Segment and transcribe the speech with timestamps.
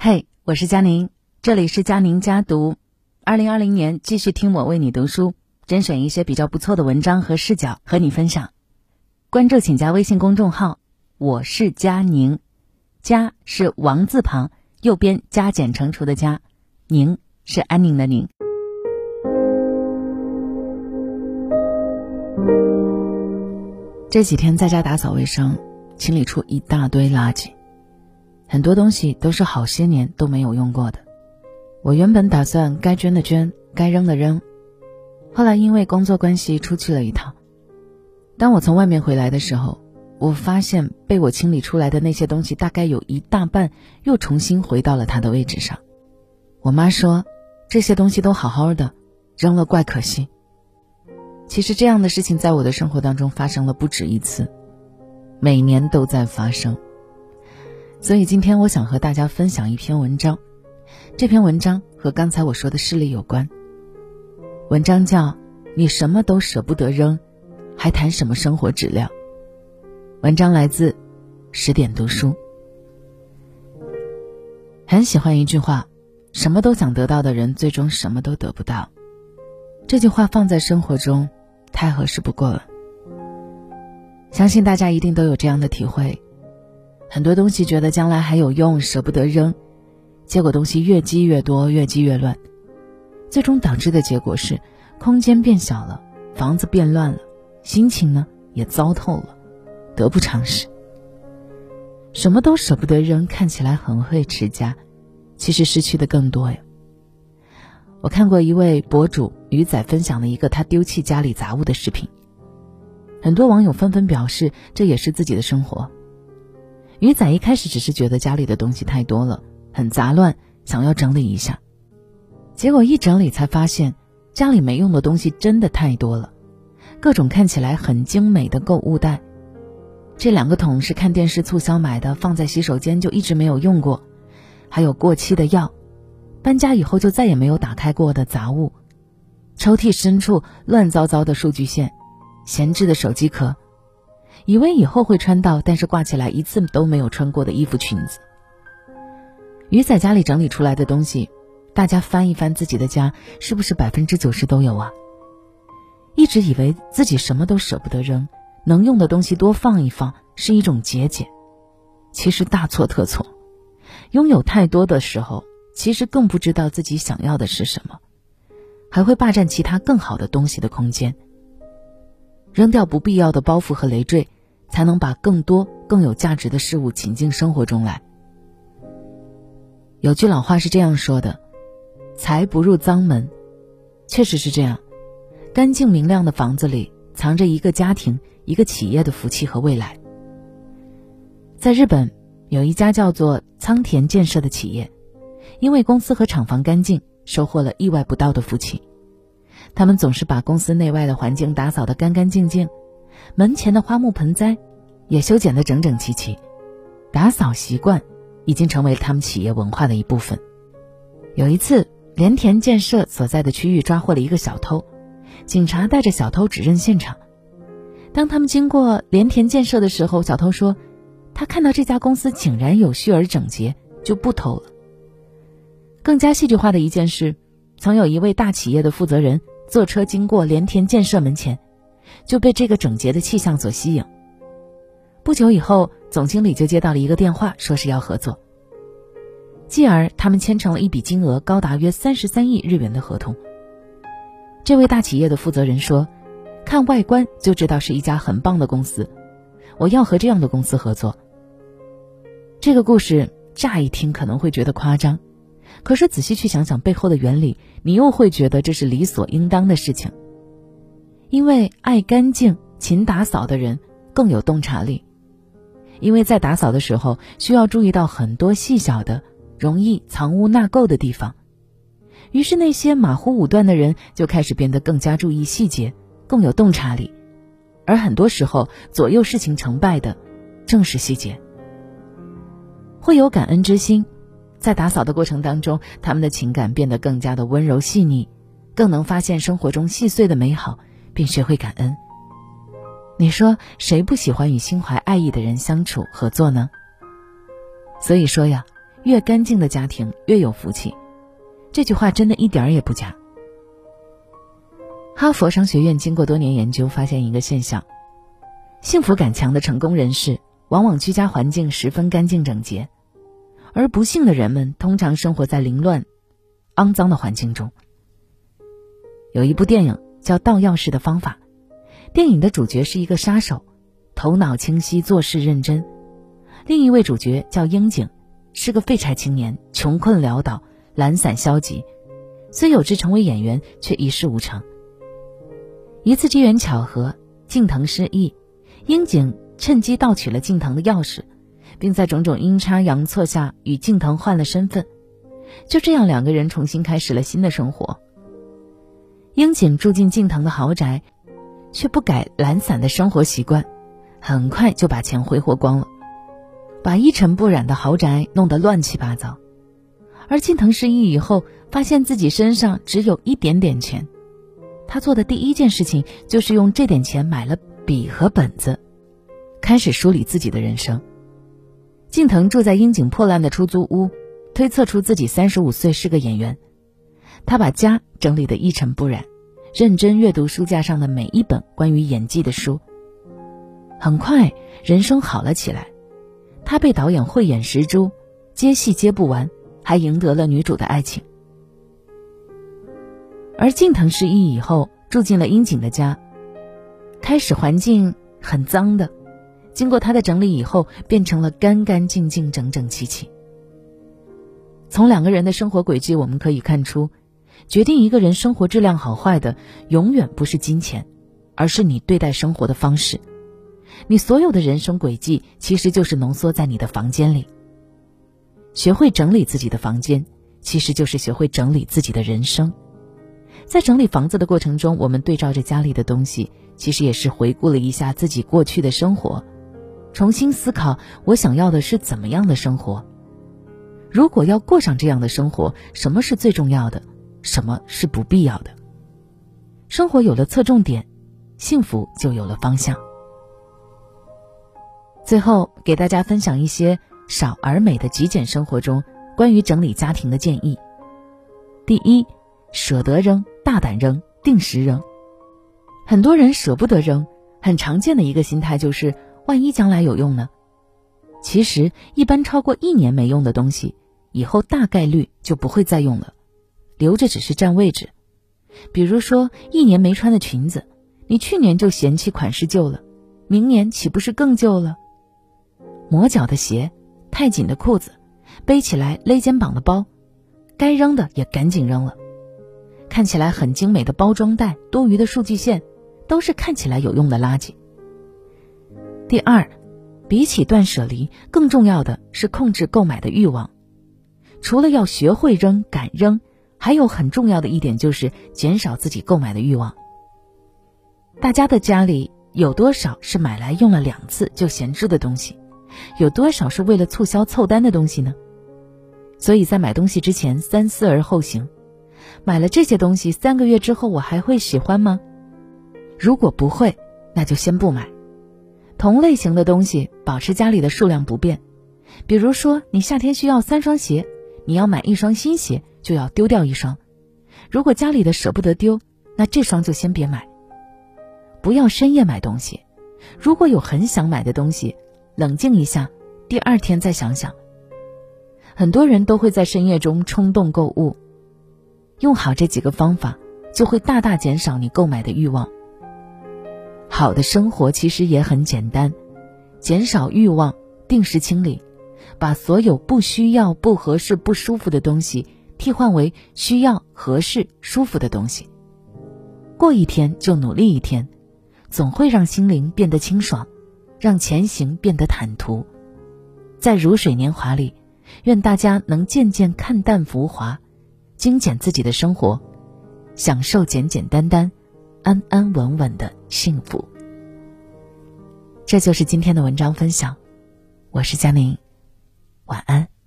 [0.00, 1.10] 嘿，我是佳宁，
[1.42, 2.76] 这里是佳宁家读。
[3.24, 5.34] 二零二零年继续听我为你读书，
[5.66, 8.50] 甄选一些比较不错的文章和视角和你分享。
[9.28, 10.78] 关注请加微信公众号，
[11.18, 12.38] 我是佳宁，
[13.02, 16.42] 佳是王字旁，右边加减乘除的加，
[16.86, 18.28] 宁是安宁的宁。
[24.08, 25.58] 这几天在家打扫卫生，
[25.96, 27.50] 清理出一大堆垃圾，
[28.48, 31.00] 很多东西都是好些年都没有用过的。
[31.82, 34.40] 我原本打算该捐的捐，该扔的扔，
[35.34, 37.34] 后来因为工作关系出去了一趟。
[38.38, 39.80] 当我从外面回来的时候，
[40.18, 43.70] 我发现被我清理出来的那些东西，大概有一大半
[44.02, 45.78] 又重新回到了它的位置上。
[46.62, 47.24] 我妈说，
[47.68, 48.92] 这些东西都好好的，
[49.36, 50.28] 扔了怪可惜。
[51.46, 54.50] 其实这样的事情在我的生活当中发生了不止一次，
[55.38, 56.76] 每年都在发生。
[58.00, 60.38] 所以今天我想和大家分享一篇文章，
[61.16, 63.48] 这篇文章和刚才我说的事例有关。
[64.70, 65.26] 文章叫
[65.76, 67.18] 《你什么都舍不得扔，
[67.76, 69.08] 还谈什么生活质量》。
[70.22, 70.94] 文章来自
[71.52, 72.34] 十点读书。
[74.86, 75.86] 很喜欢一句话：
[76.32, 78.90] 什么都想得到的人，最终什么都得不到。
[79.86, 81.28] 这句话放在生活中。
[81.70, 82.64] 太合适不过了。
[84.32, 86.20] 相信大家一定都有这样的体会：
[87.10, 89.54] 很多东西觉得将来还有用，舍不得扔，
[90.26, 92.36] 结果东西越积越多，越积越乱，
[93.30, 94.60] 最终导致的结果是
[94.98, 96.02] 空间变小了，
[96.34, 97.18] 房子变乱了，
[97.62, 99.36] 心情呢也糟透了，
[99.96, 100.68] 得不偿失。
[102.12, 104.76] 什么都舍不得扔，看起来很会持家，
[105.36, 106.58] 其实失去的更多呀。
[108.02, 112.08] 我看过一位博主鱼仔分享的一个他丢弃家里杂物的视频，
[113.22, 115.90] 很多网友纷纷表示这也是自己的生活。
[117.00, 121.60] 鱼仔一开始只是觉得家里的东西太多了，很杂乱，想要整理一下，
[122.56, 123.94] 结果一整理才发现
[124.34, 126.32] 家里没用的东西真的太多了，
[127.00, 129.22] 各种看起来很精美的购物袋，
[130.16, 134.02] 这两个桶是看电视促销买的，放在洗手间就一直没有用过，
[134.68, 135.72] 还有过期的药。
[136.42, 138.72] 搬家以后就再也没有打开过的杂物，
[139.56, 141.92] 抽屉深处乱糟糟的数据线，
[142.44, 143.54] 闲置的手机壳，
[144.48, 148.18] 以为以后会穿到，但是挂起来一次都没有穿过的衣服裙子。
[149.68, 151.28] 鱼仔家里整理出来的东西，
[151.74, 154.90] 大家翻一翻自己的家，是不是百分之九十都有啊？
[156.14, 158.26] 一直以为自己什么都舍不得扔，
[158.64, 161.28] 能用的东西多放一放是一种节俭，
[162.10, 163.26] 其实大错特错。
[164.12, 165.44] 拥有太多的时候。
[165.74, 168.00] 其实更不知道自己想要的是什么，
[168.90, 171.14] 还会霸占其他更好的东西的空间。
[172.52, 174.26] 扔掉不必要的包袱和累赘，
[174.68, 178.02] 才能把更多更有价值的事物请进生活中来。
[180.00, 181.40] 有句老话是这样说的
[182.16, 183.28] ：“财不入脏门。”
[184.06, 184.78] 确实是这样，
[185.52, 189.98] 干净明亮的房子里藏着一个家庭、一个企业的福气和未来。
[191.58, 192.10] 在日本，
[192.48, 194.90] 有一家叫做仓田建设的企业。
[195.60, 198.82] 因为公司和厂房干净，收获了意外不到的福气。
[199.74, 202.68] 他们总是把公司内外的环境打扫得干干净净，
[203.34, 204.56] 门前的花木盆栽
[205.08, 206.36] 也修剪得整整齐齐。
[207.12, 208.02] 打扫习惯
[208.44, 210.38] 已经成为他们企业文化的一部分。
[211.34, 214.84] 有一次，连田建设所在的区域抓获了一个小偷，
[215.46, 217.16] 警察带着小偷指认现场。
[218.12, 220.76] 当他们经过连田建设的时候，小偷说
[221.32, 224.64] ：“他看到这家公司井然有序而整洁，就不偷了。”
[226.02, 227.36] 更加戏剧化的一件事，
[227.78, 231.58] 曾有一位大企业的负责人坐车经过连田建设门前，
[232.26, 234.04] 就被这个整洁的气象所吸引。
[235.22, 238.38] 不久以后，总经理就接到了一个电话，说是要合作。
[239.66, 243.36] 继而，他们签成了一笔金额高达约三十三亿日元的合同。
[244.64, 246.08] 这位大企业的负责人说
[246.64, 249.10] ：“看外观就知道是一家很棒的公司，
[249.76, 251.16] 我要和这样的公司合作。”
[252.60, 255.18] 这个故事乍一听可能会觉得夸张。
[255.82, 260.10] 可是仔细去想想背后的原理，你又会觉得这是理所应当的事情。
[261.30, 263.78] 因为爱干净、勤打扫的人
[264.14, 265.04] 更有洞察力，
[266.00, 269.22] 因为在打扫的时候需要注意到很多细小的、
[269.58, 271.34] 容易藏污纳垢的地方，
[272.32, 275.92] 于是那些马虎武断的人就开始变得更加注意细节，
[276.26, 277.12] 更有洞察力。
[277.86, 280.16] 而很多时候左右事情成败的，
[280.66, 281.40] 正是细节。
[283.00, 284.04] 会有感恩之心。
[284.58, 288.28] 在打扫的过程当中，他们的情感变得更加的温柔细腻，
[288.74, 290.78] 更能发现生活中细碎的美好，
[291.18, 291.96] 并学会感恩。
[293.18, 296.70] 你说谁不喜欢与心怀爱意的人相处合作呢？
[298.00, 298.64] 所以说呀，
[299.02, 300.94] 越干净的家庭越有福气。
[301.72, 303.16] 这句话真的一点儿也不假。
[305.16, 307.84] 哈佛商学院经过多年研究，发现一个现象：
[308.80, 310.38] 幸福感强的成功人士，
[310.68, 312.88] 往往居家环境十分干净整洁，
[313.72, 316.04] 而不幸的人们通常生活在凌乱、
[316.76, 317.72] 肮脏的环境中。
[319.34, 319.98] 有一部电影
[320.28, 321.38] 叫《盗钥匙的方法》，
[322.12, 323.64] 电影的主角是一个杀手，
[324.14, 325.84] 头脑清晰，做事认真；
[326.66, 328.10] 另一位主角叫樱井，
[328.52, 330.62] 是个废柴青年，穷困潦倒。
[330.94, 331.82] 懒散消极，
[332.50, 334.62] 虽有志成为演员，却一事无成。
[336.04, 337.14] 一次机缘巧合，
[337.46, 338.34] 近藤失忆，
[338.84, 341.20] 樱井趁机盗取了近藤的钥匙，
[341.78, 344.84] 并在种种阴差阳错下与近藤换了身份。
[345.68, 347.97] 就这样，两个人重新开始了新的生活。
[349.38, 351.00] 樱井住进近藤的豪宅，
[351.70, 353.64] 却不改懒散的生活习惯，
[354.20, 355.86] 很快就把钱挥霍光了，
[356.82, 359.38] 把一尘不染的豪宅弄得乱七八糟。
[360.26, 364.08] 而近藤失忆以后，发现自己身上只有一点点钱，
[364.88, 367.56] 他做的第一件事情就是用这点钱买了
[367.86, 368.80] 笔和本子，
[369.62, 371.00] 开始梳理自己的人生。
[372.08, 374.10] 近藤住在樱井破烂的出租屋，
[374.52, 376.58] 推测出自己三十五岁是个演员。
[377.46, 379.24] 他把家整理得一尘不染，
[379.74, 382.80] 认真阅读书架上的每一本关于演技的书。
[384.00, 384.52] 很快，
[384.84, 385.88] 人生好了起来，
[386.64, 388.10] 他被导演慧眼识珠，
[388.54, 389.50] 接戏接不完。
[389.84, 391.22] 还赢得了女主的爱情，
[393.56, 396.18] 而近藤失忆以后住进了樱井的家，
[397.22, 399.08] 开始环境很脏的，
[399.72, 403.30] 经过他的整理以后变成了干干净净、整整齐齐。
[404.90, 407.08] 从两个人的生活轨迹，我们可以看出，
[407.66, 409.56] 决定一个人生活质量好坏的，
[409.88, 411.06] 永远不是金钱，
[411.54, 413.20] 而是你对待生活的方式。
[414.06, 417.46] 你所有的人生轨迹，其实就是浓缩在你的房间里。
[418.74, 420.24] 学会整理自己的房间，
[420.60, 422.72] 其实就是学会整理自己的人生。
[423.66, 429.44] 在整理房子的过程中，我们对照着家里的东西，其实也是回顾了一下自己过去的生活，
[430.12, 433.04] 重新思考我想要的是怎么样的生活。
[434.10, 437.02] 如果要过上这样的生活，什么是最重要的，
[437.42, 438.70] 什么是不必要的？
[439.88, 441.06] 生活有了侧重点，
[441.56, 442.96] 幸福就有了方向。
[445.24, 446.98] 最后，给大家分享一些。
[447.28, 449.04] 少而美的极简生活中，
[449.36, 450.78] 关于整理家庭的建议：
[451.84, 452.26] 第一，
[452.72, 455.02] 舍得扔，大胆扔，定时扔。
[456.06, 457.26] 很多人舍不得扔，
[457.60, 459.14] 很常见的一个心态就是，
[459.46, 460.48] 万一将来有用呢？
[461.42, 463.94] 其实，一般超过一年没用的东西，
[464.32, 466.32] 以后大概率就不会再用了，
[466.98, 468.10] 留着只是占位置。
[468.92, 470.84] 比如说，一年没穿的裙子，
[471.26, 473.00] 你去年就嫌弃款式旧了，
[473.46, 474.96] 明年岂不是更旧了？
[476.10, 476.90] 磨脚的鞋。
[477.30, 478.12] 太紧的裤子，
[478.64, 480.06] 背起来勒肩膀的包，
[480.78, 482.16] 该扔的也赶紧扔了。
[483.08, 485.82] 看起来很精美的包装袋，多余的数据线，
[486.26, 487.74] 都是看起来有用的垃圾。
[489.28, 489.70] 第二，
[490.26, 493.70] 比起断舍离，更重要的是控制购买的欲望。
[494.62, 496.40] 除了要学会扔、敢扔，
[496.78, 499.94] 还有很重要的一点就是减少自己购买的欲望。
[501.40, 505.56] 大家的家里有多少是买来用了两次就闲置的东西？
[506.18, 508.34] 有多少是为了促销凑单的东西呢？
[509.38, 511.68] 所以在买东西之前三思而后行。
[512.44, 515.20] 买了这些东西，三个月之后我还会喜欢吗？
[516.18, 516.98] 如果不会，
[517.34, 518.08] 那就先不买。
[518.98, 521.60] 同类型的东西保持家里的数量不变。
[522.26, 524.26] 比如说，你夏天需要三双鞋，
[524.66, 526.96] 你要买一双新鞋，就要丢掉一双。
[527.70, 528.98] 如果家里的舍不得丢，
[529.36, 530.48] 那这双就先别买。
[531.60, 532.80] 不要深夜买东西。
[533.38, 534.96] 如果有很想买的东西，
[535.36, 536.08] 冷静一下，
[536.48, 537.52] 第二天再想想。
[538.74, 541.14] 很多人都会在深夜中冲动购物，
[542.20, 543.36] 用好这几个方法，
[543.74, 545.68] 就会大大减少你购买的欲望。
[547.10, 549.12] 好的生活其实也很简单，
[549.78, 550.74] 减少欲望，
[551.06, 551.82] 定时清理，
[552.38, 555.46] 把所有不需要、不合适、不舒服的东西
[555.78, 558.68] 替换为需要、合适、舒服的东西。
[559.78, 561.28] 过一天就努力一天，
[561.88, 563.66] 总会让心灵变得清爽。
[564.20, 565.86] 让前行变得坦途，
[566.80, 567.94] 在如水年华里，
[568.42, 570.80] 愿大家能渐渐看淡浮华，
[571.36, 572.60] 精简自己的生活，
[573.36, 574.72] 享受简简单单、
[575.22, 577.08] 安安稳稳的幸福。
[578.86, 580.34] 这就是今天的文章分享，
[581.12, 581.78] 我是佳宁，
[582.64, 583.17] 晚安。